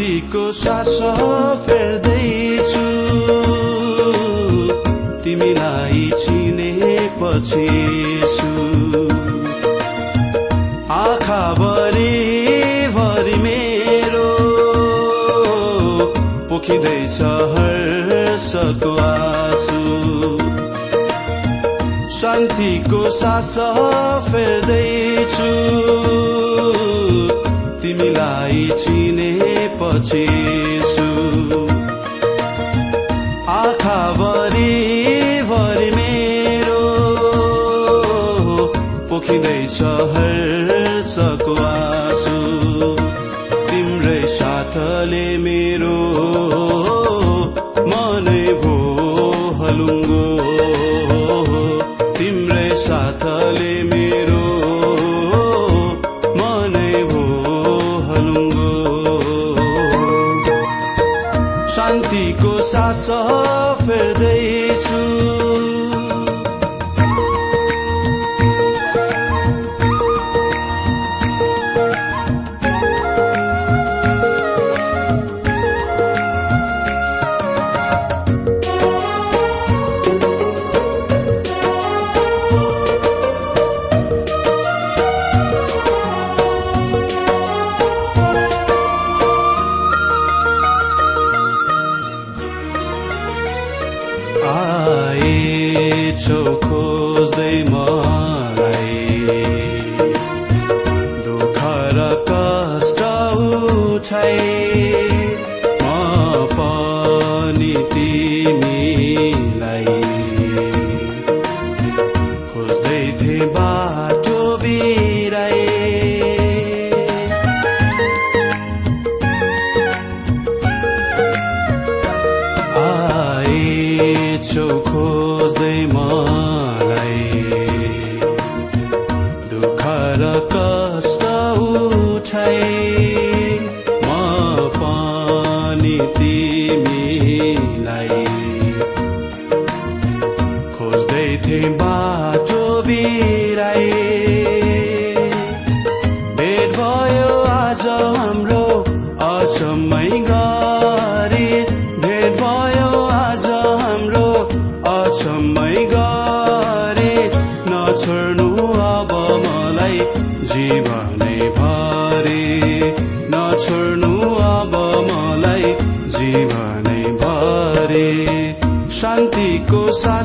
शान्तिको 0.00 0.42
सास 0.56 0.98
फेर्दैछु। 1.64 2.84
तिमीलाई 5.24 6.04
चिनेपछि 6.22 7.66
आँखाभरि 11.00 12.16
भरि 12.96 13.36
मेरो 13.44 14.32
पोखिँदैछ 16.48 17.20
हर्षको 17.52 18.96
आँसु। 19.04 19.80
शान्तिको 22.20 23.08
सास 23.20 23.54
फेर्दैछु। 24.32 25.50
तिमीलाई 27.90 28.66
चिनेपछि 28.80 30.26
आँखाभरि 33.50 34.74
भरि 35.50 35.88
मेरो 35.96 36.84
पोखिँदैछ 39.10 39.78
हर्षको 40.14 41.54
आँसु। 41.64 42.38
तिम्रै 43.70 44.22
साथले 44.38 45.26
मेरो 45.46 45.98
मनै 47.90 48.46
भो 48.62 48.76
हलुङ्गो। 49.62 50.22
तिम्रै 52.20 52.70
साथले 52.86 53.74
मेरो 53.92 54.49
सास 62.70 63.06
फेर्दैछु 63.80 64.49
आएछौ 95.20 96.42
खोज्दै 96.64 97.56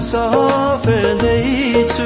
सास 0.06 2.02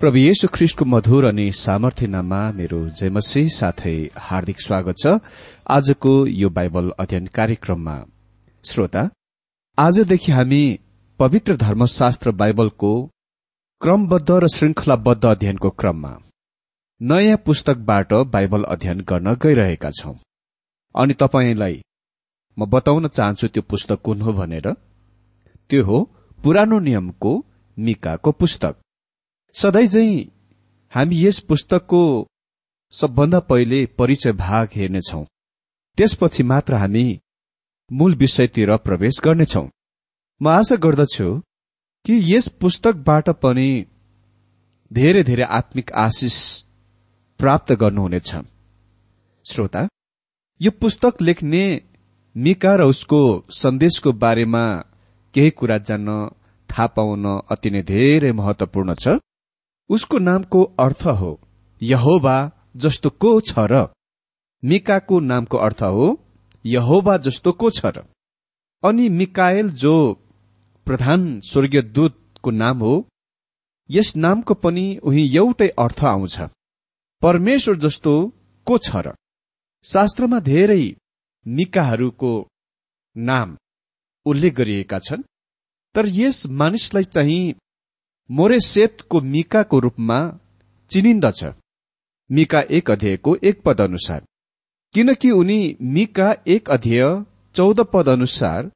प्रभु 0.00 0.16
येशु 0.16 0.48
ख्रिष्टको 0.54 0.84
मधुर 0.84 1.24
अनि 1.26 1.44
सामर्थ्य 1.56 2.06
नाममा 2.06 2.40
मेरो 2.52 2.78
जयमसी 2.98 3.42
साथै 3.48 3.94
हार्दिक 4.20 4.60
स्वागत 4.60 4.96
छ। 5.02 5.12
आजको 5.68 6.12
यो 6.40 6.48
बाइबल 6.50 6.90
अध्ययन 6.98 7.26
कार्यक्रममा। 7.38 7.94
श्रोता 8.64 9.08
आजदेखि 9.78 10.32
हामी 10.32 10.60
पवित्र 11.20 11.56
धर्मशास्त्र 11.56 12.30
बाइबलको 12.42 12.92
क्रमबद्ध 13.82 14.30
र 14.30 14.52
श्रृंखलाबद्ध 14.56 15.24
अध्ययनको 15.24 15.70
क्रममा 15.80 16.12
नयाँ 17.00 17.42
पुस्तकबाट 17.46 18.14
बाइबल 18.36 18.62
अध्ययन 18.68 19.00
गर्न 19.08 19.34
गइरहेका 19.42 19.90
छौं। 19.90 20.16
अनि 20.94 21.14
तपाईँलाई 21.20 21.82
म 22.56 22.66
बताउन 22.68 23.08
चाहन्छु 23.08 23.48
त्यो 23.48 23.68
पुस्तक 23.70 24.02
कुन 24.04 24.20
हो 24.20 24.32
भनेर। 24.32 24.74
त्यो 25.70 25.84
हो 25.84 26.08
पुरानो 26.38 26.78
नियमको 26.80 27.32
मिकाको 27.78 28.32
पुस्तक। 28.32 28.82
सधैँ 29.56 29.86
झै 29.86 30.08
हामी 30.92 31.16
यस 31.24 31.38
पुस्तकको 31.40 32.00
सबभन्दा 32.92 33.38
पहिले 33.40 33.78
परिचय 33.98 34.32
भाग 34.32 34.68
हेर्नेछौ। 34.76 35.22
त्यसपछि 35.98 36.42
मात्र 36.42 36.74
हामी 36.74 37.04
मूल 37.90 38.14
विषयतिर 38.14 38.76
प्रवेश 38.76 39.20
गर्नेछौ। 39.24 39.64
म 40.40 40.48
आशा 40.48 40.76
गर्दछु 40.76 41.28
कि 42.04 42.14
यस 42.32 42.48
पुस्तकबाट 42.60 43.30
पनि 43.42 43.70
धेरै 44.90 45.22
धेरै 45.22 45.46
आत्मिक 45.58 45.92
आशिष 46.04 46.36
प्राप्त 47.40 47.72
गर्नुहुनेछ। 47.82 48.30
श्रोता 49.46 49.88
यो 50.60 50.70
पुस्तक 50.80 51.22
लेख्ने 51.22 51.64
मिका 52.36 52.74
र 52.74 52.82
उसको 52.92 53.20
सन्देशको 53.60 54.12
बारेमा 54.22 54.64
केही 55.34 55.50
कुरा 55.50 55.78
जान्न 55.88 56.18
थाहा 56.70 56.86
पाउन 56.96 57.24
अति 57.50 57.70
नै 57.70 57.82
धेरै 57.92 58.32
महत्वपूर्ण 58.32 58.94
छ। 58.94 59.16
उसको 59.90 60.18
नामको 60.18 60.62
अर्थ 60.78 61.06
हो 61.20 61.32
यहोबा 61.80 62.36
जस्तो 62.76 63.10
को 63.10 63.40
छ 63.40 63.58
र। 63.58 63.86
मिकाको 64.62 65.20
नामको 65.20 65.56
अर्थ 65.58 65.82
हो 65.82 66.06
यहोबा 66.64 67.16
जस्तो 67.16 67.52
को 67.52 67.70
छ 67.70 67.86
र। 67.86 68.04
अनि 68.82 69.08
मिकाएल 69.08 69.70
जो 69.72 69.94
प्रधान 70.86 71.40
स्वर्गीय 71.40 71.82
दूतको 71.82 72.50
नाम 72.50 72.78
हो 72.78 72.94
यस 73.90 74.14
नामको 74.16 74.54
पनि 74.54 74.86
उही 75.02 75.22
एउटै 75.36 75.68
अर्थ 75.78 76.04
आउँछ। 76.04 76.40
परमेश्वर 77.22 77.76
जस्तो 77.76 78.14
को 78.66 78.78
छ 78.78 78.96
र। 78.96 79.14
शास्त्रमा 79.84 80.40
धेरै 80.40 80.96
मिकाहरूको 81.46 82.32
नाम 83.16 83.56
उल्लेख 84.26 84.54
गरिएका 84.54 84.98
छन् 84.98 85.22
तर 85.94 86.06
यस 86.08 86.46
मानिसलाई 86.60 87.04
चाहिँ 87.04 87.54
मोरेसेतको 88.30 89.20
मिकाको 89.24 89.78
रूपमा 89.78 90.18
चिनिन्दछ। 90.90 91.44
मिका 92.30 92.60
एक 92.70 92.90
अध्ययको 92.90 93.36
एक 93.42 93.60
पद 93.62 93.80
अनुसार 93.80 94.24
किनकि 94.94 95.30
उनी 95.30 95.76
मिका 95.82 96.34
एक 96.46 96.70
अध्यय 96.70 97.02
चौध 97.54 97.80
पद 97.92 98.08
अनुसार 98.08 98.70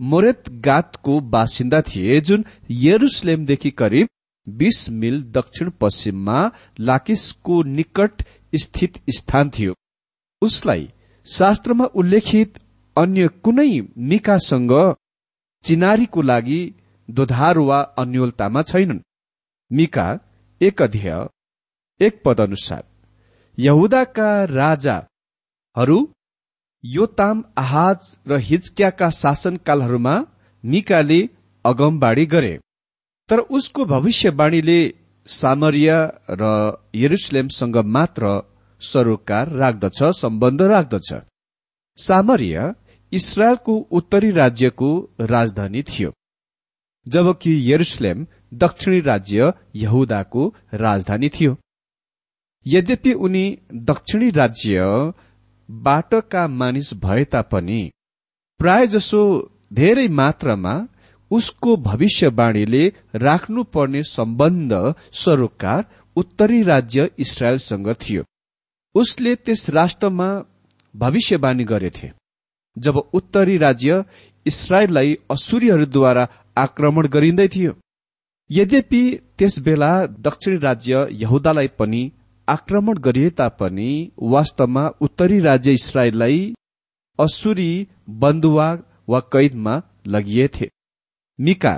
मोरेत 0.00 0.48
गातको 0.64 1.20
बासिन्दा 1.32 1.80
थिए 1.82 2.20
जुन 2.20 2.44
यरुसलेमदेखि 2.70 3.70
करिब 3.70 4.08
बीस 4.46 4.88
मिल 4.90 5.22
दक्षिण 5.32 5.70
पश्चिममा 5.80 6.38
लाकिसको 6.80 7.62
निकट 7.62 8.22
स्थित 8.54 8.98
स्थान 9.10 9.50
थियो। 9.50 9.74
उसलाई 10.42 10.88
शास्त्रमा 11.26 11.84
उल्लेखित 11.94 12.58
अन्य 12.96 13.28
कुनै 13.42 13.70
मिकासँग 13.98 14.72
चिनारीको 15.64 16.22
लागि 16.22 16.60
दोधार 17.08 17.58
वा 17.58 17.80
अन्यलतामा 17.98 18.62
छैनन्। 18.62 19.00
मिका 19.70 20.06
एक 20.60 20.82
अध्यय 20.82 21.26
एक 22.00 22.22
पद 22.24 22.40
अनुसार 22.40 22.84
यहुदाका 23.58 24.30
राजाहरू 24.44 25.98
योताम 26.84 27.42
आहाज 27.58 28.16
र 28.28 28.36
हिजक्याका 28.40 29.08
शासनकालहरूमा 29.12 30.14
मिकाले 30.64 31.20
अगमबाडी 31.64 32.26
गरे। 32.26 32.58
तर 33.28 33.38
उसको 33.50 33.84
भविष्यवाणीले 33.84 34.80
सामरिया 35.26 35.98
र 36.30 36.42
यरुसलेमसँग 36.94 37.76
मात्र 37.86 38.24
सरोकार 38.82 39.48
राख्दछ 39.52 40.02
सम्बन्ध 40.14 40.62
राख्दछ। 40.62 41.14
सामरिया 41.98 42.74
इसरायलको 43.12 43.74
उत्तरी 43.90 44.30
राज्यको 44.30 44.90
राजधानी 45.20 45.82
थियो। 45.82 46.12
जबकि 47.08 47.72
यरुसलेम 47.72 48.26
दक्षिणी 48.54 49.00
राज्य 49.00 49.52
यहुदाको 49.74 50.54
राजधानी 50.74 51.28
थियो। 51.28 51.56
यद्यपि 52.66 53.12
उनी 53.12 53.58
दक्षिणी 53.72 54.30
राज्यबाटका 54.30 56.48
मानिस 56.48 56.94
भए 56.94 57.24
तापनि 57.24 57.90
प्रायजसो 58.58 59.50
धेरै 59.72 60.08
मात्रामा 60.08 60.86
उसको 61.30 61.76
भविष्यवाणीले 61.76 62.92
राख्नुपर्ने 63.14 64.02
सम्बन्ध 64.02 64.94
सरोकार 65.12 65.84
उत्तरी 66.16 66.62
राज्य 66.62 67.10
इसरायलसँग 67.18 67.92
थियो। 67.92 68.22
उसले 68.94 69.34
त्यस 69.34 69.70
राष्ट्रमा 69.70 70.44
भविष्यवाणी 70.96 71.64
गरेथे। 71.64 72.12
जब 72.78 72.96
उत्तरी 72.96 73.56
राज्य 73.56 74.04
इसरायललाई 74.46 75.14
असुरीहरूद्वारा 75.30 76.24
आक्रमण 76.56 77.06
गरिँदै 77.14 77.48
थियो। 77.54 77.72
यद्यपि 78.50 79.02
त्यस 79.38 79.58
बेला 79.66 79.90
दक्षिणी 80.26 80.58
राज्य 80.58 81.06
यहुदालाई 81.22 81.68
पनि 81.78 82.02
आक्रमण 82.48 82.98
गरिए 83.06 83.30
तापनि 83.38 83.90
वास्तवमा 84.32 84.84
उत्तरी 85.00 85.38
राज्य 85.40 85.72
इसरायललाई 85.72 86.40
असुरी 87.18 87.70
बन्दुवा 88.22 88.68
वा 89.08 89.20
कैदमा 89.32 89.74
लगिएथे 90.06 90.68
मिका 91.38 91.74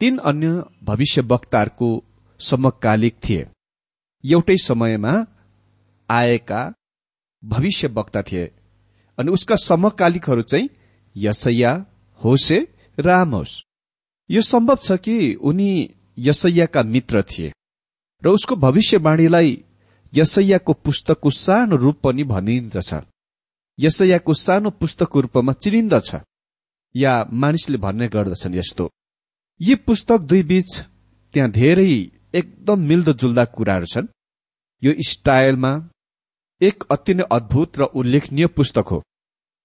तीन 0.00 0.18
अन्य 0.28 0.48
भविष्य 0.82 1.22
वक्ताहरूको 1.30 1.88
समकालिक 2.40 3.14
थिए। 3.24 3.46
एउटै 4.24 4.56
समयमा 4.64 5.12
आएका 6.08 6.62
भविष्य 7.42 7.88
वक्ता 7.88 8.22
थिए 8.22 8.46
अनि 9.18 9.32
उसका 9.32 9.56
समकालिकहरू 9.62 10.42
चाहिँ 10.42 10.68
यसैया 11.16 11.72
होसे 12.20 12.58
र 12.98 13.10
आमोस 13.10 13.62
यो 14.30 14.42
सम्भव 14.42 14.76
छ 14.76 14.92
कि 14.92 15.34
उनी 15.34 15.70
यसैयाका 16.18 16.82
मित्र 16.82 17.22
थिए 17.22 17.52
र 18.22 18.28
उसको 18.28 18.56
भविष्यवाणीलाई 18.56 19.64
यसैयाको 20.14 20.72
पुस्तकको 20.72 21.30
सानो 21.30 21.76
रूप 21.76 22.00
पनि 22.00 22.24
भनिन्दछ 22.24 22.94
यसैयाको 23.78 24.34
सानो 24.34 24.70
पुस्तकको 24.70 25.20
रूपमा 25.20 25.52
चिनिन्दछ 25.52 26.14
या 26.94 27.12
मानिसले 27.32 27.78
भन्ने 27.78 28.08
गर्दछन् 28.08 28.54
यस्तो। 28.54 28.90
यी 29.60 29.74
पुस्तक 29.74 30.20
दुई 30.20 30.42
बीच 30.42 30.70
त्यहाँ 31.34 31.50
धेरै 31.50 31.92
एकदम 32.34 32.80
मिल्दोजुल्दा 32.80 33.44
कुराहरू 33.44 33.86
छन्। 33.86 34.06
यो 34.82 34.92
स्टाइलमा 35.08 35.72
एक 36.60 36.84
अति 36.90 37.14
नै 37.14 37.24
अद्भुत 37.32 37.78
र 37.78 37.82
उल्लेखनीय 37.82 38.46
पुस्तक 38.46 38.86
हो। 38.90 39.02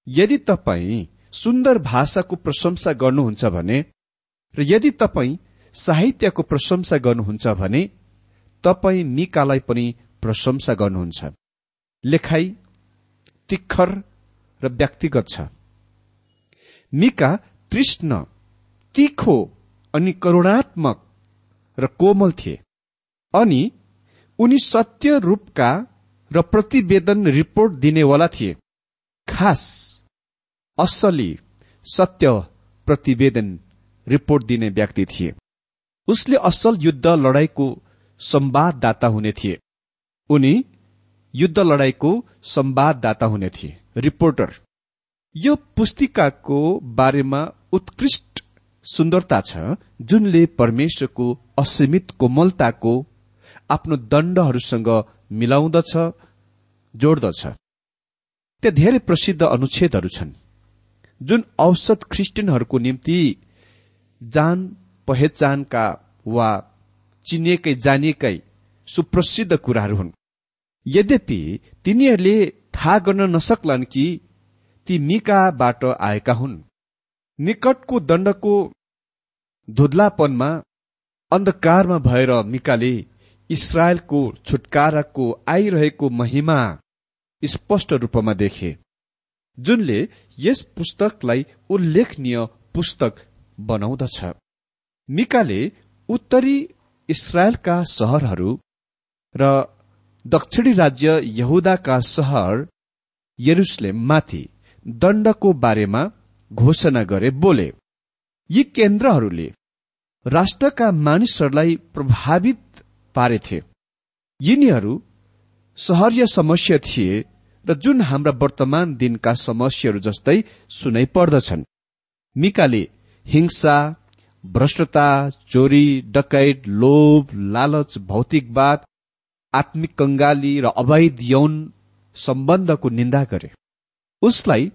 यदि 0.07 0.37
तपाईँ 0.37 1.07
सुन्दर 1.31 1.77
भाषाको 1.77 2.35
प्रशंसा 2.35 2.93
गर्नुहुन्छ 2.93 3.45
भने 3.45 3.85
र 4.57 4.61
यदि 4.61 4.91
तपाईँ 4.91 5.37
साहित्यको 5.73 6.43
प्रशंसा 6.43 6.97
गर्नुहुन्छ 6.97 7.47
भने 7.47 7.89
तपाईँ 8.63 9.03
मिकालाई 9.03 9.59
पनि 9.59 9.95
प्रशंसा 10.21 10.73
गर्नुहुन्छ। 10.73 11.25
लेखाई 12.05 12.55
तिखर 13.49 13.89
र 14.61 14.69
व्यक्तिगत 14.69 15.27
छ। 15.29 15.41
मिका 16.93 17.35
तृष्ण 17.71 18.23
तीखो 18.95 19.53
अनि 19.93 20.11
करुणात्मक 20.11 21.03
र 21.79 21.87
कोमल 21.87 22.31
थिए। 22.31 22.59
अनि 23.33 23.71
उनी 24.39 24.57
सत्य 24.59 25.19
रूपका 25.19 25.85
र 26.31 26.41
प्रतिवेदन 26.41 27.27
रिपोर्ट 27.27 27.73
दिनेवाला 27.73 28.27
थिए। 28.27 28.55
खास 29.27 29.61
असली 30.77 31.29
सत्य 31.85 32.31
प्रतिवेदन 32.87 33.47
रिपोर्ट 34.07 34.43
दिने 34.45 34.69
व्यक्ति 34.69 35.05
थिए। 35.05 35.33
उसले 36.07 36.37
असल 36.49 36.77
युद्ध 36.81 37.07
लडाईँको 37.07 37.67
संवाददाता 38.21 39.07
हुने 39.07 39.31
थिए। 39.31 39.57
उनी 40.29 40.53
युद्ध 41.33 41.59
लडाईँको 41.59 42.11
संवाददाता 42.45 43.25
हुने 43.25 43.49
थिए। 43.49 43.77
रिपोर्टर 43.97 44.53
यो 45.35 45.55
पुस्तिकाको 45.75 46.59
बारेमा 46.97 47.41
उत्कृष्ट 47.73 48.43
सुन्दरता 48.85 49.41
छ 49.41 49.75
जुनले 50.01 50.45
परमेश्वरको 50.59 51.25
असीमित 51.57 52.11
कोमलताको 52.19 52.93
आफ्नो 53.69 53.95
दण्डहरूसँग 54.11 54.89
मिलाउँदछ 55.31 55.93
जोड्दछ। 56.95 57.41
त्यहाँ 58.63 58.75
धेरै 58.75 58.99
प्रसिद्ध 58.99 59.41
अनुच्छेदहरू 59.45 60.09
छन्। 60.09 60.31
जुन 61.21 61.43
औसत 61.59 62.03
ख्रिस्टियनहरूको 62.03 62.77
निम्ति 62.77 63.19
जान 64.21 64.67
पहिचानका 65.07 65.85
वा 66.27 66.49
चिनिएकै 67.25 67.73
जानिएकै 67.75 68.35
सुप्रसिद्ध 68.87 69.57
कुराहरू 69.57 69.95
हुन्। 69.95 70.11
यद्यपि 70.85 71.39
तिनीहरूले 71.85 72.37
थाहा 72.75 72.99
गर्न 72.99 73.29
नसक्लान् 73.35 73.83
कि 73.83 74.05
ती 74.87 74.99
मिकाबाट 74.99 75.85
आएका 75.85 76.33
हुन्। 76.33 76.63
निकटको 77.39 77.99
दण्डको 77.99 78.55
धुधलापनमा 79.69 80.49
अन्धकारमा 81.31 81.97
भएर 81.99 82.31
मिकाले 82.43 82.93
इसरायलको 83.49 84.21
छुटकाराको 84.45 85.25
आइरहेको 85.47 86.09
महिमा 86.09 86.57
स्पष्ट 87.43 87.93
रूपमा 87.93 88.33
देखे। 88.33 88.77
जुनले 89.57 89.99
यस 90.39 90.61
पुस्तकलाई 90.75 91.45
उल्लेखनीय 91.69 92.37
पुस्तक 92.73 93.13
बनाउँदछ। 93.59 94.25
मिकाले 95.09 95.61
उत्तरी 96.09 96.57
इसरायलका 97.09 97.83
सहरहरू 97.83 98.51
र 99.35 99.43
दक्षिणी 100.25 100.71
राज्य 100.73 101.19
यहुदाका 101.39 101.99
सहर 101.99 102.65
यरुसलेममाथि 103.39 104.43
दण्डको 104.85 105.53
बारेमा 105.63 106.03
घोषणा 106.51 107.03
गरे 107.03 107.29
बोले। 107.43 107.69
यी 108.49 108.63
केन्द्रहरूले 108.75 109.47
राष्ट्रका 110.25 110.91
मानिसहरूलाई 110.91 111.75
प्रभावित 111.75 112.61
पारेथे। 113.15 113.59
यिनीहरू 114.41 114.93
सहरीय 115.77 116.25
समस्या 116.25 116.77
थिए 116.77 117.23
र 117.67 117.73
जुन 117.75 118.01
हाम्रा 118.01 118.31
वर्तमान 118.41 118.95
दिनका 118.95 119.33
समस्याहरू 119.33 119.99
जस्तै 119.99 120.37
सुनै 120.69 121.05
पर्दछन्। 121.15 121.63
मिकाले 122.35 122.83
हिंसा 123.25 123.77
भ्रष्टता 124.43 125.07
चोरी 125.49 125.85
डकैत 126.01 126.67
लोभ 126.67 127.29
लालच 127.53 127.97
भौतिकवाद 128.07 128.85
आत्मिक 129.53 129.95
कंगाली 129.95 130.53
र 130.59 130.65
अवैध 130.77 131.23
यौन 131.23 131.53
सम्बन्धको 132.17 132.89
निन्दा 132.89 133.23
गरे। 133.23 133.49
उसलाई 134.21 134.71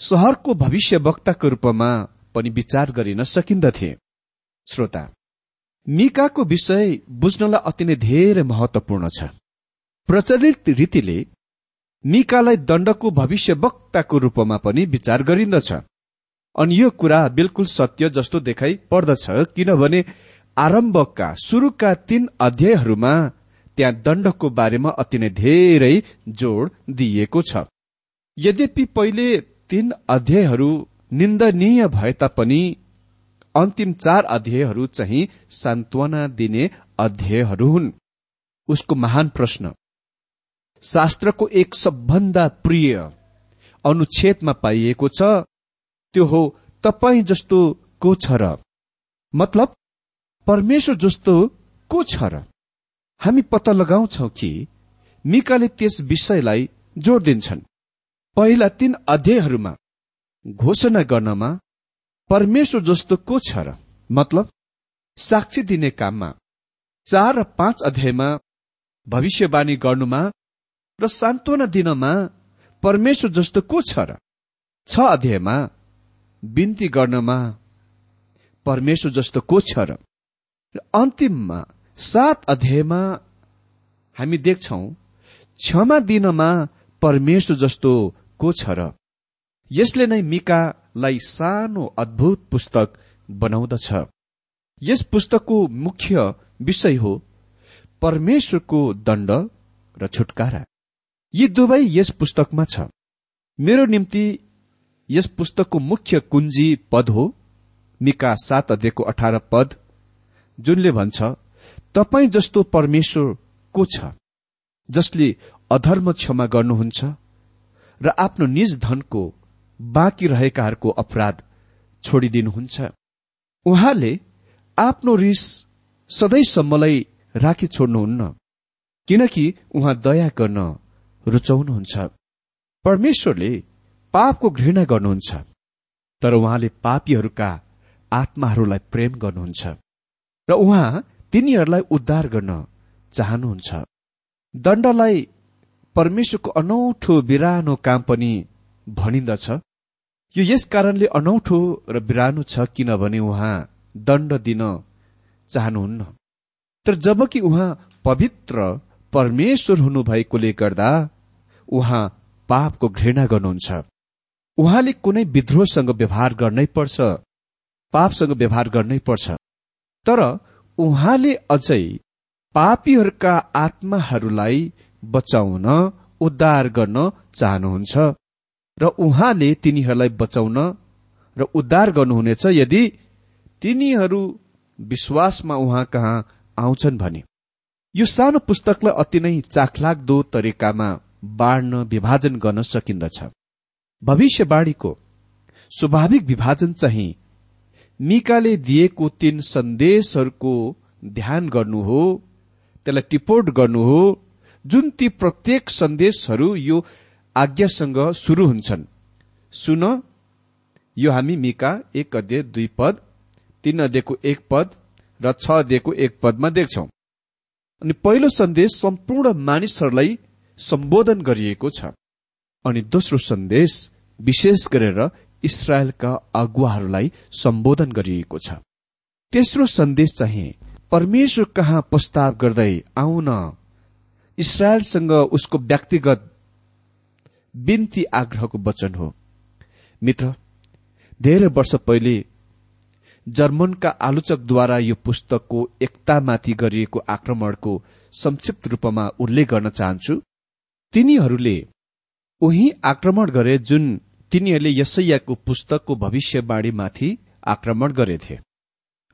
सहरको 0.00 0.54
भविष्यवक्ताको 0.54 1.48
रूपमा 1.48 1.90
पनि 2.34 2.50
विचार 2.50 2.92
गरिन 2.92 3.22
सकिन्दथे। 3.24 3.90
श्रोता 4.68 5.02
मिकाको 5.86 6.44
विषय 6.44 7.00
बुझ्नलाई 7.10 7.62
अति 7.64 7.84
नै 7.84 7.96
धेरै 7.96 8.42
महत्वपूर्ण 8.42 9.08
छ। 9.08 9.28
प्रचलित 10.08 10.68
रीतिले 10.68 11.18
मिकालाई 12.06 12.56
दण्डको 12.68 13.10
भविष्यवक्ताको 13.10 14.18
रूपमा 14.18 14.56
पनि 14.56 14.84
विचार 14.86 15.22
गरिन्दछ। 15.22 15.72
अनि 16.56 16.80
यो 16.80 16.90
कुरा 16.90 17.20
बिल्कुल 17.28 17.66
सत्य 17.68 18.10
जस्तो 18.10 18.40
देखाइ 18.40 18.74
पर्दछ 18.90 19.24
किनभने 19.56 20.04
आरम्भका 20.56 21.28
सुरुका 21.38 21.92
तीन 22.08 22.28
अध्यायहरूमा 22.40 23.14
त्यहाँ 23.78 23.94
दण्डको 24.02 24.50
बारेमा 24.50 24.90
अति 24.98 25.18
नै 25.18 25.30
धेरै 25.30 25.94
जोड 26.40 26.70
दिइएको 26.90 27.42
छ। 27.42 27.64
यद्यपि 28.36 28.84
पहिले 28.96 29.26
तीन 29.70 29.92
अध्यायहरू 30.08 30.70
निन्दनीय 31.12 31.86
भए 31.88 32.12
तापनि 32.12 32.60
अन्तिम 33.54 33.92
चार 33.94 34.24
अध्यायहरू 34.36 34.86
चाहिँ 34.88 35.28
सान्त्वना 35.52 36.26
दिने 36.38 36.70
अध्यायहरू 36.98 37.68
हुन्। 37.68 37.92
उसको 38.68 38.94
महान 38.94 39.28
प्रश्न 39.28 39.72
शास्त्रको 40.86 41.48
एक 41.60 41.74
सबभन्दा 41.74 42.46
प्रिय 42.64 42.94
अनुच्छेदमा 43.84 44.52
पाइएको 44.62 45.08
छ 45.08 45.22
त्यो 46.14 46.24
हो 46.24 46.42
तपाईँ 46.84 47.22
जस्तो 47.22 47.58
को 48.00 48.14
छ 48.14 48.38
र। 48.40 48.56
मतलब 49.34 49.74
परमेश्वर 50.46 50.94
जस्तो 50.96 51.34
को 51.90 52.02
छ 52.04 52.30
र। 52.32 52.42
हामी 53.20 53.42
पत्ता 53.42 53.72
लगाउँछौ 53.72 54.28
कि 54.28 54.50
मिकाले 55.24 55.68
त्यस 55.68 56.00
विषयलाई 56.00 56.68
जोड 56.96 57.22
दिन्छन्। 57.22 57.60
पहिला 58.36 58.68
तीन 58.68 58.94
अध्यायहरूमा 59.08 59.74
घोषणा 60.44 61.02
गर्नमा 61.02 61.50
परमेश्वर 62.30 62.80
जस्तो 62.82 63.16
को 63.28 63.38
छ 63.38 63.58
र। 63.58 63.76
मतलब 64.10 64.50
साक्षी 65.18 65.62
दिने 65.62 65.90
काममा 65.90 66.32
चार 67.06 67.38
र 67.38 67.42
पाँच 67.58 67.82
अध्यायमा 67.82 68.28
भविष्यवाणी 69.06 69.76
गर्नुमा 69.76 70.22
र 71.00 71.08
सान्त्वना 71.08 71.66
दिनमा 71.66 72.12
परमेश्वर 72.82 73.30
जस्तो 73.30 73.60
को 73.60 73.80
छ 73.82 73.98
र? 73.98 74.16
छ 74.88 75.00
अध्यायमा 75.00 75.56
बिन्ती 76.44 76.88
गर्नमा 76.88 77.38
परमेश्वर 78.66 79.12
जस्तो 79.12 79.40
को 79.40 79.60
छ 79.60 79.78
र? 79.78 79.96
अन्तिममा 80.94 81.58
सात 81.98 82.44
अध्यायमा 82.44 83.00
हामी 84.16 84.38
देख्छौ 84.38 84.80
क्षमा 85.58 85.98
दिनमा 86.00 86.68
परमेश्वर 87.02 87.56
जस्तो 87.56 87.92
को 88.38 88.52
छ 88.52 88.64
र? 88.68 88.92
यसले 89.72 90.06
नै 90.06 90.22
मिकालाई 90.22 91.18
सानो 91.18 91.84
अद्भुत 91.98 92.48
पुस्तक 92.50 92.96
बनाउँदछ। 93.30 93.88
यस 94.82 95.02
पुस्तकको 95.02 95.66
मुख्य 95.68 96.34
विषय 96.62 96.94
हो 96.94 97.12
परमेश्वरको 98.02 98.80
दण्ड 98.94 99.30
र 99.96 100.06
छुटकारा। 100.06 100.64
यी 101.36 101.46
दुवै 101.48 101.80
यस 101.88 102.10
पुस्तकमा 102.10 102.64
छ। 102.64 102.88
मेरो 103.58 103.84
निम्ति 103.86 104.24
यस 105.08 105.26
पुस्तकको 105.38 105.78
मुख्य 105.80 106.20
कुञ्जी 106.32 106.68
पद 106.92 107.08
हो 107.08 107.24
मिका 108.00 108.34
सात 108.38 108.72
अध्ययको 108.72 109.02
अठार 109.02 109.38
पद 109.52 109.74
जुनले 110.58 110.90
भन्छ 110.92 111.18
तपाईँ 111.94 112.28
जस्तो 112.28 112.62
परमेश्वर 112.74 113.34
को 113.74 113.84
छ 113.86 114.12
जसले 114.88 115.28
अधर्म 115.70 116.12
क्षमा 116.12 116.46
गर्नुहुन्छ 116.46 117.04
र 118.00 118.14
आफ्नो 118.18 118.46
निज 118.46 118.78
धनको 118.80 119.22
बाँकी 119.80 120.26
रहेकाहरूको 120.26 120.88
अपराध 121.02 121.42
छोडिदिनुहुन्छ। 122.04 122.76
उहाँले 123.66 124.12
आफ्नो 124.78 125.14
रिस 125.16 125.42
सधैँसम्मलाई 126.10 127.06
राखी 127.34 127.66
छोड्नुहुन्न 127.66 128.34
किनकि 129.08 129.44
उहाँ 129.74 129.94
दया 130.00 130.28
गर्न 130.38 130.58
रुचाउनुहुन्छ। 131.26 131.94
परमेश्वरले 132.84 133.50
पापको 134.14 134.50
घृणा 134.50 134.84
गर्नुहुन्छ। 134.84 135.30
तर 136.22 136.34
उहाँले 136.34 136.68
पापीहरूका 136.84 137.50
आत्माहरूलाई 138.12 138.78
प्रेम 138.92 139.12
गर्नुहुन्छ। 139.14 139.62
र 140.48 140.52
उहाँ 140.54 141.04
तिनीहरूलाई 141.32 141.82
उद्धार 141.90 142.26
गर्न 142.28 142.50
चाहनुहुन्छ। 143.14 143.70
दण्डलाई 144.54 145.16
परमेश्वरको 145.96 146.50
अनौठो 146.50 147.14
बिरानो 147.22 147.74
काम 147.76 148.02
पनि 148.02 148.32
भनिन्दछ। 148.86 149.46
यो 150.36 150.42
यस 150.44 150.64
कारणले 150.64 151.06
अनौठो 151.18 151.58
र 151.88 152.00
बिरानो 152.00 152.42
छ 152.42 152.54
किनभने 152.76 153.18
उहाँ 153.18 153.56
दण्ड 153.96 154.32
दिन 154.38 154.62
चाहनुहुन्न। 155.50 156.00
तर 156.86 156.94
जबकि 156.94 157.40
उहाँ 157.40 157.68
पवित्र 158.04 158.56
परमेश्वर 159.12 159.78
हुनुभएकोले 159.78 160.52
गर्दा 160.52 160.90
उहाँ 161.68 162.04
पापको 162.48 162.88
घृणा 162.88 163.26
गर्नुहुन्छ। 163.26 163.68
उहाँले 164.58 164.92
कुनै 165.04 165.24
विद्रोहसँग 165.24 165.90
व्यवहार 165.90 166.34
गर्नै 166.34 166.66
पर्छ 166.66 166.96
पापसँग 167.94 168.32
व्यवहार 168.32 168.68
गर्नै 168.68 168.98
पर्छ। 168.98 169.30
तर 170.06 170.20
उहाँले 170.78 171.34
अझै 171.50 171.82
पापीहरूका 172.54 173.34
आत्माहरूलाई 173.56 174.72
बचाउन 175.02 175.66
उद्धार 176.20 176.68
गर्न 176.68 177.10
चाहनुहुन्छ 177.34 177.94
र 178.78 178.84
उहाँले 178.98 179.54
तिनीहरूलाई 179.54 180.08
बचाउन 180.08 180.58
र 181.36 181.42
उद्धार 181.54 181.90
गर्नुहुनेछ 181.90 182.46
यदि 182.52 182.82
तिनीहरू 183.62 184.20
विश्वासमा 184.78 185.54
उहाँ 185.56 185.84
कहाँ 185.84 186.16
आउँछन् 186.58 186.98
भने। 186.98 187.22
यो 187.94 188.04
सानो 188.06 188.38
पुस्तकलाई 188.38 188.94
अति 188.98 189.20
नै 189.20 189.40
चाखलाग्दो 189.40 190.22
तरिकामा 190.32 190.88
बाँड्न 191.34 191.82
विभाजन 191.84 192.36
गर्न 192.36 192.62
सकिन्दछ। 192.62 193.22
भविष्यवाणीको 194.02 194.96
स्वाभाविक 195.72 196.22
विभाजन 196.22 196.72
चाहिँ 196.72 197.14
मिकाले 198.00 198.56
दिएको 198.56 199.08
तीन 199.20 199.40
सन्देशहरूको 199.40 200.54
ध्यान 201.04 201.48
गर्नु 201.48 201.80
हो 201.82 202.02
त्यसलाई 202.86 203.02
टिपोट 203.10 203.50
गर्नु 203.50 203.82
हो 203.82 204.02
जुन 204.64 204.90
ती 204.90 205.08
प्रत्येक 205.08 205.70
सन्देशहरू 205.70 206.54
यो 206.54 206.84
आज्ञासँग 207.36 207.98
शुरू 208.14 208.46
हुन्छन्। 208.46 208.84
सुन 209.52 210.02
यो 210.96 211.10
हामी 211.12 211.36
मिका 211.36 211.78
एक 211.94 212.16
अध्यय 212.16 212.42
दुई 212.42 212.66
पद 212.78 213.00
तीन 213.64 213.82
अध्ययको 213.82 214.16
एक 214.24 214.40
पद 214.50 214.70
र 215.20 215.32
छ 215.32 215.50
अध्ययको 215.50 215.92
एक 215.94 216.18
पदमा 216.22 216.50
देख्छौ। 216.50 216.84
अनि 217.82 217.92
पहिलो 218.04 218.28
सन्देश 218.28 218.70
सम्पूर्ण 218.80 219.32
मानिसहरूलाई 219.44 220.18
सम्बोधन 220.58 221.20
गरिएको 221.22 221.70
छ। 221.70 221.92
अनि 222.64 222.80
दोस्रो 222.82 223.18
सन्देश 223.18 223.72
विशेष 224.20 224.66
गरेर 224.72 225.10
इसरायलका 225.42 226.12
अगुवाहरूलाई 226.34 227.12
सम्बोधन 227.32 227.92
गरिएको 227.92 228.38
छ। 228.38 228.52
तेस्रो 229.32 229.66
सन्देश 229.66 230.14
चाहिँ 230.18 230.54
परमेश्वर 230.90 231.44
कहाँ 231.56 231.82
प्रस्ताव 231.90 232.36
गर्दै 232.36 232.82
आउन? 232.98 233.28
इसरायलसँग 234.38 235.12
उसको 235.12 235.58
व्यक्तिगत 235.58 236.30
बिन्ती 237.54 238.04
आग्रहको 238.14 238.58
वचन 238.58 238.94
हो। 238.94 239.12
मित्र 240.02 240.32
धेरै 241.20 241.48
वर्ष 241.48 241.74
पहिले 241.86 242.24
जर्मनका 243.26 243.88
आलोचकद्वारा 243.88 244.78
यो 244.78 244.94
पुस्तकको 244.94 245.68
एकतामाथि 245.82 246.52
गरिएको 246.52 246.98
आक्रमणको 247.08 247.82
संक्षिप्त 248.14 248.68
रूपमा 248.68 249.06
उल्लेख 249.20 249.48
गर्न 249.48 249.70
चाहन्छु। 249.70 250.20
तिनीहरूले 250.94 251.56
उही 252.42 252.64
आक्रमण 252.84 253.30
गरे 253.30 253.56
जुन 253.68 253.84
तिनीहरूले 254.32 254.70
यसैयाको 254.70 255.34
पुस्तकको 255.46 255.96
भविष्यवाणीमाथि 255.96 257.08
आक्रमण 257.46 257.92
गरेथे। 257.92 258.36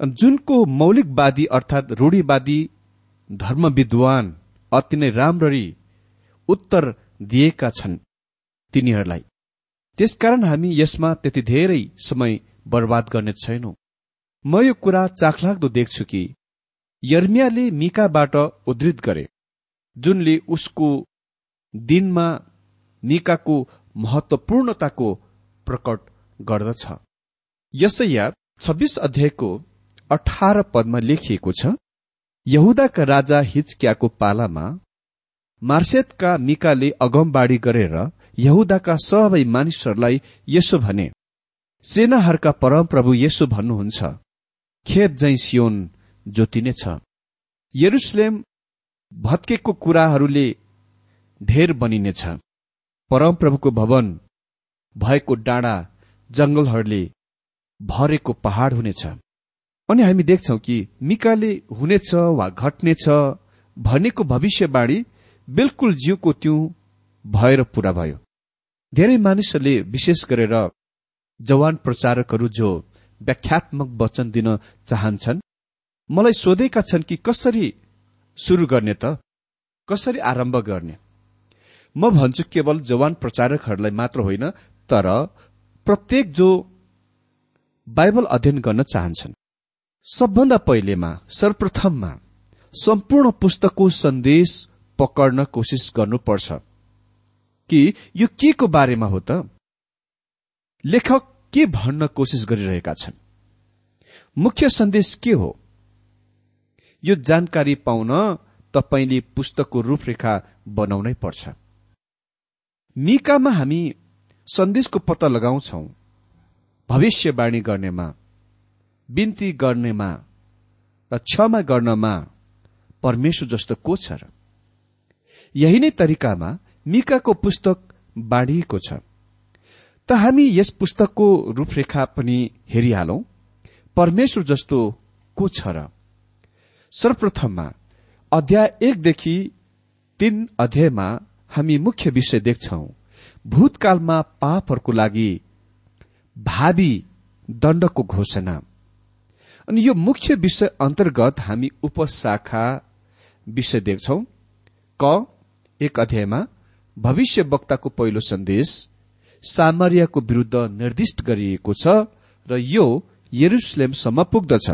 जुनको 0.00 0.64
मौलिकवादी 0.80 1.44
अर्थात 1.56 1.92
रूढीवादी 1.92 2.58
धर्म 3.30 3.66
विद्वान 3.68 4.34
अति 4.72 4.96
नै 4.96 5.10
राम्ररी 5.10 5.66
उत्तर 6.48 6.84
दिएका 7.22 7.70
छन् 7.70 7.96
तिनीहरूलाई। 8.74 9.22
त्यसकारण 9.98 10.44
हामी 10.44 10.70
यसमा 10.80 11.14
त्यति 11.14 11.42
धेरै 11.42 11.82
समय 11.98 12.40
बर्बाद 12.68 13.08
गर्ने 13.12 13.32
छैनौं। 13.32 13.74
म 14.44 14.62
यो 14.62 14.74
कुरा 14.74 15.06
चाखलाग्दो 15.20 15.68
देख्छु 15.68 16.04
कि 16.04 16.22
यर्मियाले 17.02 17.70
मिकाबाट 17.80 18.36
उद्धृत 18.66 19.00
गरे 19.00 19.24
जुनले 19.96 20.36
उसको 20.48 20.88
दिनमा 21.74 22.26
निकाको 23.02 23.56
महत्वपूर्णताको 23.96 25.14
प्रकट 25.66 26.00
गर्दछ। 26.40 26.86
यसैया 27.74 28.30
छब्बीस 28.60 28.96
अध्यायको 28.98 29.50
अठार 30.10 30.62
पदमा 30.74 30.98
लेखिएको 30.98 31.52
छ 31.52 31.74
यहुदाका 32.46 33.02
राजा 33.04 33.40
हिचक्याको 33.52 34.08
पालामा 34.20 34.66
मार्सेतका 35.62 36.36
मिकाले 36.38 36.90
अगमबाडी 37.00 37.58
गरेर 37.58 37.94
यहुदाका 38.38 38.96
सबै 39.04 39.44
मानिसहरूलाई 39.54 40.20
यसो 40.48 40.78
भने 40.78 41.10
सेनाहरूका 41.84 42.50
परमप्रभु 42.62 43.14
यसो 43.14 43.46
भन्नुहुन्छ 43.46 43.98
खेत 44.86 45.10
जै 45.20 45.34
सियोन 45.36 45.74
जोतिनेछ। 46.26 46.82
यरुसलेम 47.74 48.42
भत्केको 49.12 49.72
कुराहरूले 49.72 50.46
ढेर 51.42 51.72
बनिनेछ। 51.72 52.26
परमप्रभुको 53.10 53.70
भवन 53.70 54.06
भएको 54.96 55.34
डाँडा 55.46 55.74
जंगलहरूले 56.30 57.02
भरेको 57.80 58.32
पहाड़ 58.44 58.72
हुनेछ। 58.74 59.06
अनि 59.88 60.02
हामी 60.02 60.22
देख्छौ 60.22 60.58
कि 60.58 60.76
मिकाले 61.02 61.50
हुनेछ 61.78 62.14
वा 62.14 62.48
घट्नेछ 62.48 63.04
भनेको 63.76 64.24
भविष्यवाणी 64.24 64.98
बिल्कुल 65.48 65.94
जिउको 65.94 66.32
त्यौं 66.32 66.60
भएर 67.24 67.62
पूरा 67.74 67.92
भयो। 67.92 68.18
धेरै 68.92 69.16
मानिसहरूले 69.16 69.74
विशेष 69.92 70.24
गरेर 70.30 70.54
जवान 71.40 71.76
प्रचारकहरू 71.76 72.48
जो 72.48 72.70
व्याख्यात्मक 73.20 73.88
वचन 74.02 74.30
दिन 74.30 74.48
चाहन्छन् 74.86 75.40
मलाई 76.10 76.32
सोधेका 76.32 76.80
छन् 76.80 77.02
कि 77.02 77.16
कसरी 77.26 77.66
शुरू 78.38 78.66
गर्ने 78.66 78.94
त? 78.94 79.18
कसरी 79.88 80.18
आरम्भ 80.30 80.56
गर्ने? 80.56 80.96
म 81.96 82.10
भन्छु 82.10 82.42
केवल 82.52 82.80
जवान 82.80 83.14
प्रचारकहरूलाई 83.14 83.90
मात्र 83.90 84.20
होइन 84.20 84.50
तर 84.88 85.26
प्रत्येक 85.84 86.32
जो 86.32 86.70
बाइबल 87.88 88.24
अध्ययन 88.24 88.58
गर्न 88.58 88.82
चाहन्छन्। 88.82 89.32
सबभन्दा 90.04 90.56
पहिलेमा 90.56 91.20
सर्वप्रथममा 91.28 92.20
सम्पूर्ण 92.72 93.30
पुस्तकको 93.30 93.88
सन्देश 93.88 94.68
पकड्न 94.98 95.44
कोसिस 95.44 95.92
गर्नुपर्छ। 95.96 96.52
कि 97.70 97.94
यो 98.16 98.26
के 98.26 98.52
को 98.52 98.68
बारेमा 98.68 99.06
हो 99.06 99.20
त? 99.20 99.48
लेखक 100.84 101.22
के 101.52 101.66
भन्न 101.66 102.06
कोसिस 102.06 102.46
गरिरहेका 102.48 102.94
छन्? 102.94 103.12
मुख्य 104.38 104.68
सन्देश 104.68 105.14
के 105.14 105.32
हो? 105.32 105.58
यो 107.04 107.14
जानकारी 107.14 107.74
पाउन 107.74 108.38
तपाईँले 108.74 109.20
पुस्तकको 109.20 109.80
रूपरेखा 109.80 110.42
बनाउनै 110.68 111.14
पर्छ। 111.14 111.48
निकामा 112.96 113.50
हामी 113.50 113.94
सन्देशको 114.48 114.98
पत्ता 114.98 115.28
लगाउँछौ। 115.28 115.82
भविष्यवाणी 116.90 117.60
गर्नेमा 117.60 118.06
बिन्ती 119.08 119.52
गर्नेमा 119.52 120.10
र 121.12 121.18
क्षमा 121.18 121.60
गर्नमा 121.60 122.14
परमेश्वर 123.02 123.48
जस्तो 123.48 123.74
को 123.74 123.96
छ 123.96 124.12
र? 124.12 124.28
यही 125.56 125.78
नै 125.80 125.90
तरिकामा 125.90 126.58
मिकाको 126.86 127.32
पुस्तक 127.32 127.78
बाँडिएको 128.18 128.78
छ। 128.78 129.00
त 130.08 130.12
हामी 130.12 130.44
यस 130.58 130.70
पुस्तकको 130.70 131.26
रूपरेखा 131.56 132.04
पनि 132.04 132.38
हेरिहालौं 132.68 133.20
परमेश्वर 133.96 134.44
जस्तो 134.44 134.78
को 135.36 135.48
छ 135.48 135.60
र? 135.66 135.88
सर्वप्रथममा 136.92 137.72
अध्याय 138.32 138.68
एकदेखि 138.82 139.36
तीन 140.20 140.48
अध्यायमा 140.60 141.08
हामी 141.52 141.78
मुख्य 141.78 142.10
विषय 142.10 142.40
देख्छौ। 142.40 142.86
भूतकालमा 143.46 144.20
पापहरूको 144.40 144.92
लागि 144.92 145.30
भावी 146.36 146.92
दण्डको 147.50 148.02
घोषणा। 148.02 148.60
अनि 149.68 149.86
यो 149.86 149.94
मुख्य 149.94 150.34
विषय 150.34 150.70
अन्तर्गत 150.80 151.40
हामी 151.40 151.68
उपशाखा 151.82 152.64
विषय 153.46 153.80
देख्छौ। 153.80 154.18
क 155.00 155.26
एक 155.80 156.00
अध्यायमा 156.00 156.46
भविष्य 156.96 157.42
वक्ताको 157.42 157.88
पहिलो 157.88 158.20
सन्देश 158.20 158.88
सामरियाको 159.44 160.20
विरूद्ध 160.20 160.54
निर्दिष्ट 160.54 161.22
गरिएको 161.22 161.72
छ 161.74 161.86
र 162.46 162.56
यो 162.56 162.84
यरुसलेमसम्म 163.32 164.22
पुग्दछ 164.22 164.70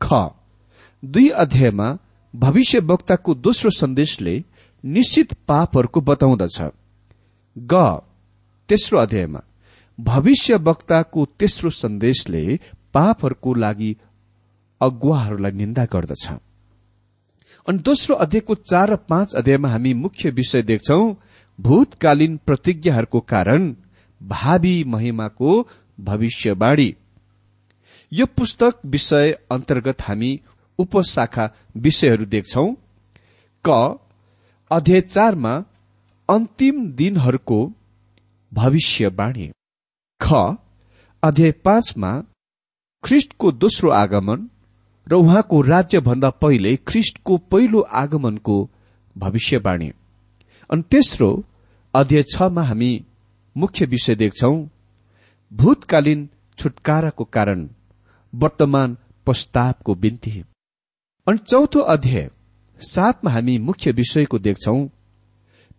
ख। 0.00 0.12
दुई 1.02 1.28
अध्यायमा 1.28 1.88
भविष्य 2.34 2.78
वक्ताको 2.80 3.34
दोस्रो 3.34 3.70
सन्देशले 3.70 4.34
निश्चित 4.84 5.32
पापहरूको 5.48 6.00
बताउँदछ। 6.00 6.60
ग 7.58 7.74
तेस्रो 8.68 8.98
अध्यायमा 9.00 9.40
भविष्य 9.98 10.56
वक्ताको 10.56 11.24
तेस्रो 11.38 11.70
सन्देशले 11.70 12.60
पापहरूको 12.94 13.54
लागि 13.54 13.96
अगुवाहरूलाई 14.80 15.52
निन्दा 15.52 15.84
गर्दछ। 15.84 16.28
अनि 17.68 17.78
दोस्रो 17.78 18.16
अध्यायको 18.16 18.54
चार 18.54 18.90
र 18.90 18.96
पाँच 18.96 19.34
अध्यायमा 19.34 19.68
हामी 19.68 19.94
मुख्य 19.94 20.30
विषय 20.30 20.62
देख्छौ 20.62 21.00
भूतकालीन 21.60 22.36
प्रतिज्ञाहरूको 22.36 23.20
कारण 23.20 23.74
भावी 24.22 24.84
महिमाको 24.84 25.68
भविष्यवाणी। 26.00 26.94
यो 28.12 28.26
पुस्तक 28.26 28.80
विषय 28.86 29.38
अन्तर्गत 29.50 30.02
हामी 30.02 30.40
उपशाखा 30.78 31.50
विषयहरू 31.76 32.24
देख्छौ। 32.24 32.66
क 33.64 34.00
अध्याय 34.74 35.00
चारमा 35.00 35.50
अन्तिम 36.28 36.76
दिनहरूको 36.92 37.58
भविष्यवाणी 38.52 39.46
ख 40.20 40.32
अध्याय 41.22 41.52
पाँचमा 41.66 42.10
ख्रिष्टको 43.04 43.52
दोस्रो 43.52 43.90
आगमन 43.90 44.48
र 45.06 45.14
उहाँको 45.14 45.60
राज्यभन्दा 45.62 46.30
पहिले 46.42 46.74
ख्रिष्टको 46.88 47.36
पहिलो 47.52 47.80
आगमनको 48.02 48.56
भविष्यवाणी 49.16 49.90
अनि 50.70 50.82
तेस्रो 50.90 51.30
अध्याय 51.94 52.22
छमा 52.34 52.62
हामी 52.62 52.92
मुख्य 53.56 53.86
विषय 53.86 54.14
देख्छौ 54.14 54.54
भूतकालीन 55.52 56.28
छुटकाराको 56.58 57.24
कारण 57.24 57.68
वर्तमान 58.34 58.98
प्रस्तावको 59.26 59.94
बिन्ती। 59.94 60.40
अनि 61.26 61.38
चौथो 61.48 61.80
अध्याय 61.94 62.30
सातमा 62.80 63.30
हामी 63.30 63.58
मुख्य 63.58 63.90
विषयको 63.90 64.38
देख्छौ 64.38 64.88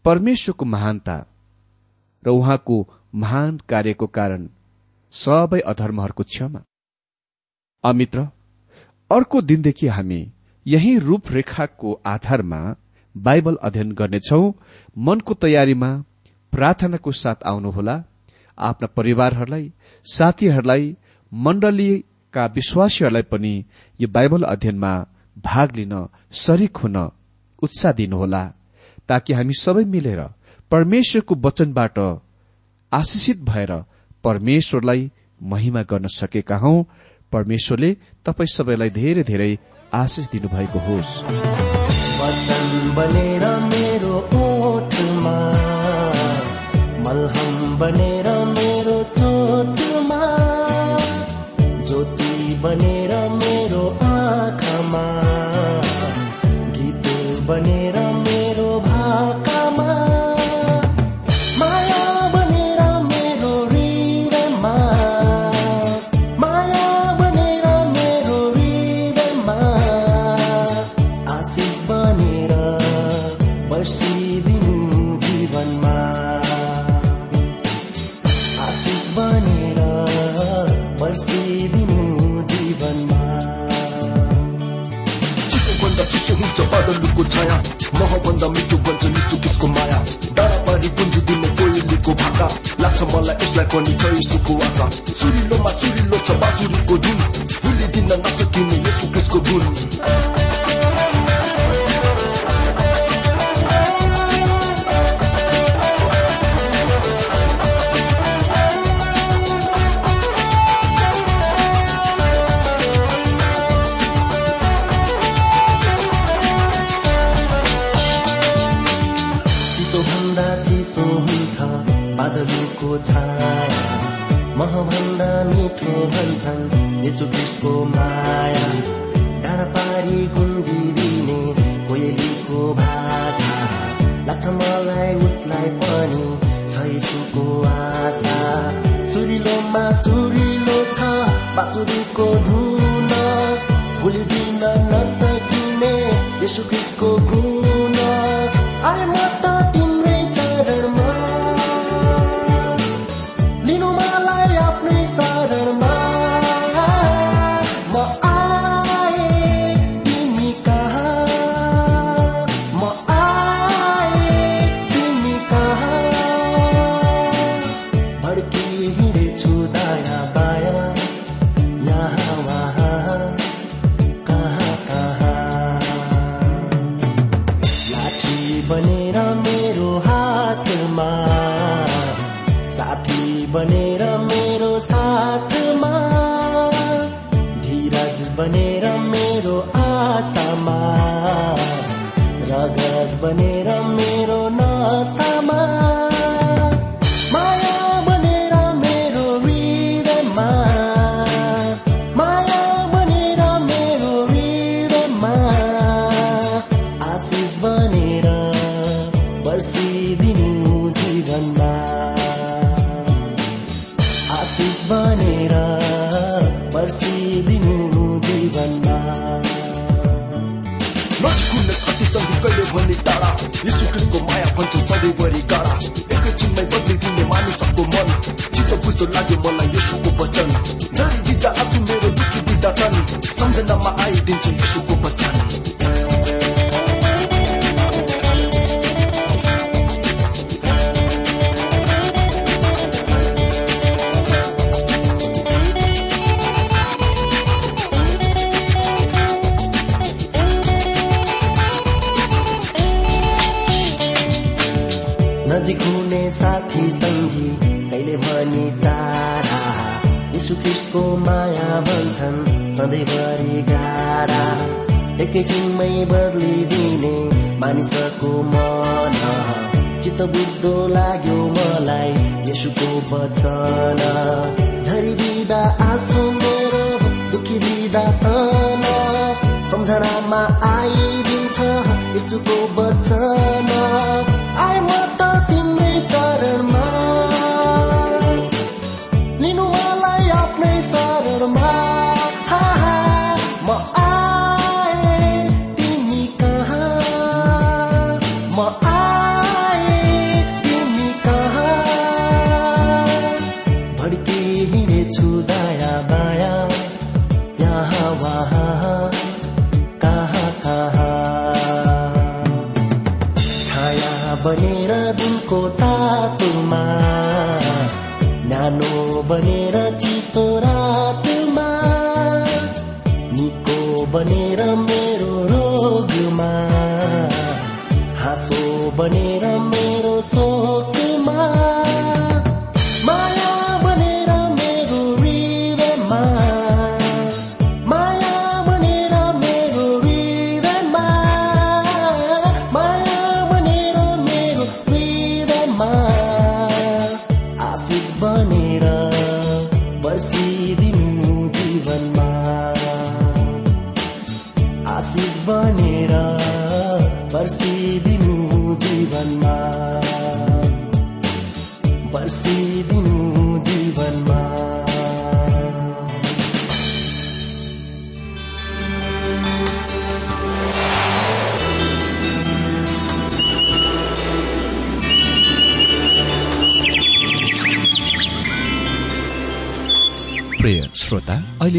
परमेश्वरको 0.06 0.66
महानता 0.66 1.18
र 2.26 2.30
उहाँको 2.30 2.78
महान 3.16 3.60
कार्यको 3.70 4.08
कारण 4.08 4.50
सबै 5.12 5.60
अधर्महरूको 5.60 6.24
क्षमा। 6.24 6.62
अमित्र 7.84 8.28
अर्को 9.12 9.42
दिनदेखि 9.42 9.88
हामी 9.88 10.34
यही 10.66 10.98
रूपरेखाको 11.00 12.02
आधारमा 12.06 12.76
बाइबल 13.18 13.56
अध्ययन 13.56 13.92
गर्नेछौ। 13.92 14.42
मनको 14.98 15.34
तयारीमा 15.34 15.92
प्रार्थनाको 16.54 17.12
साथ 17.12 17.44
आउनुहोला। 17.46 18.04
आफ्ना 18.58 18.88
परिवारहरूलाई 18.88 19.74
साथीहरूलाई 20.06 20.98
मण्डलीका 21.34 22.46
विश्वासीहरूलाई 22.46 23.22
पनि 23.22 23.66
यो 24.00 24.08
बाइबल 24.08 24.44
अध्ययनमा 24.44 24.94
भाग 25.38 25.76
लिन 25.76 25.94
शरीक 26.32 26.78
हुन 26.78 26.98
उत्साह 27.64 27.92
दिनुहोला 27.92 28.44
ताकि 29.10 29.34
हामी 29.34 29.54
सबै 29.54 29.84
मिलेर 29.86 30.22
परमेश्वरको 30.72 31.36
वचनबाट 31.36 31.98
आशिषित 32.92 33.40
भएर 33.42 33.72
परमेश्वरलाई 34.24 35.12
महिमा 35.44 35.82
गर्न 35.82 36.08
सकेका 36.08 36.58
हौ। 36.58 36.74
परमेश्वरले 37.32 37.90
तपाईँ 38.26 38.54
सबैलाई 38.56 38.90
धेरै 38.90 39.24
धेरै 39.24 39.52
आशिष 39.94 40.26
दिनुभएको 40.32 40.80
होस्। 40.80 41.12
बनेर 47.80 48.28
मेरो 48.52 48.98
चोटमा 49.18 50.22
ज्योति 51.88 52.32
बनेर 52.62 52.95
बाँसुरीको 141.75 142.27
धुन 142.47 143.09
भुलिदिन 144.03 144.63
नसकिने 144.91 145.95
यसु 146.45 146.63
कृष्णको 146.71 147.09
गुण 147.31 147.34
बनेर 188.38 188.86
मेरो 189.02 189.58
आशामा 189.82 190.65
एकैछिनमै 265.36 265.96
बदलिदिने 266.10 267.16
मानिसको 267.60 268.30
मन। 268.52 269.18
चित्त 270.04 270.22
बुझ्दो 270.36 270.72
लाग्यो 270.88 271.40
मलाई 271.56 272.12
यसुको 272.52 272.90
वचन। 273.12 273.85
See. 357.48 357.75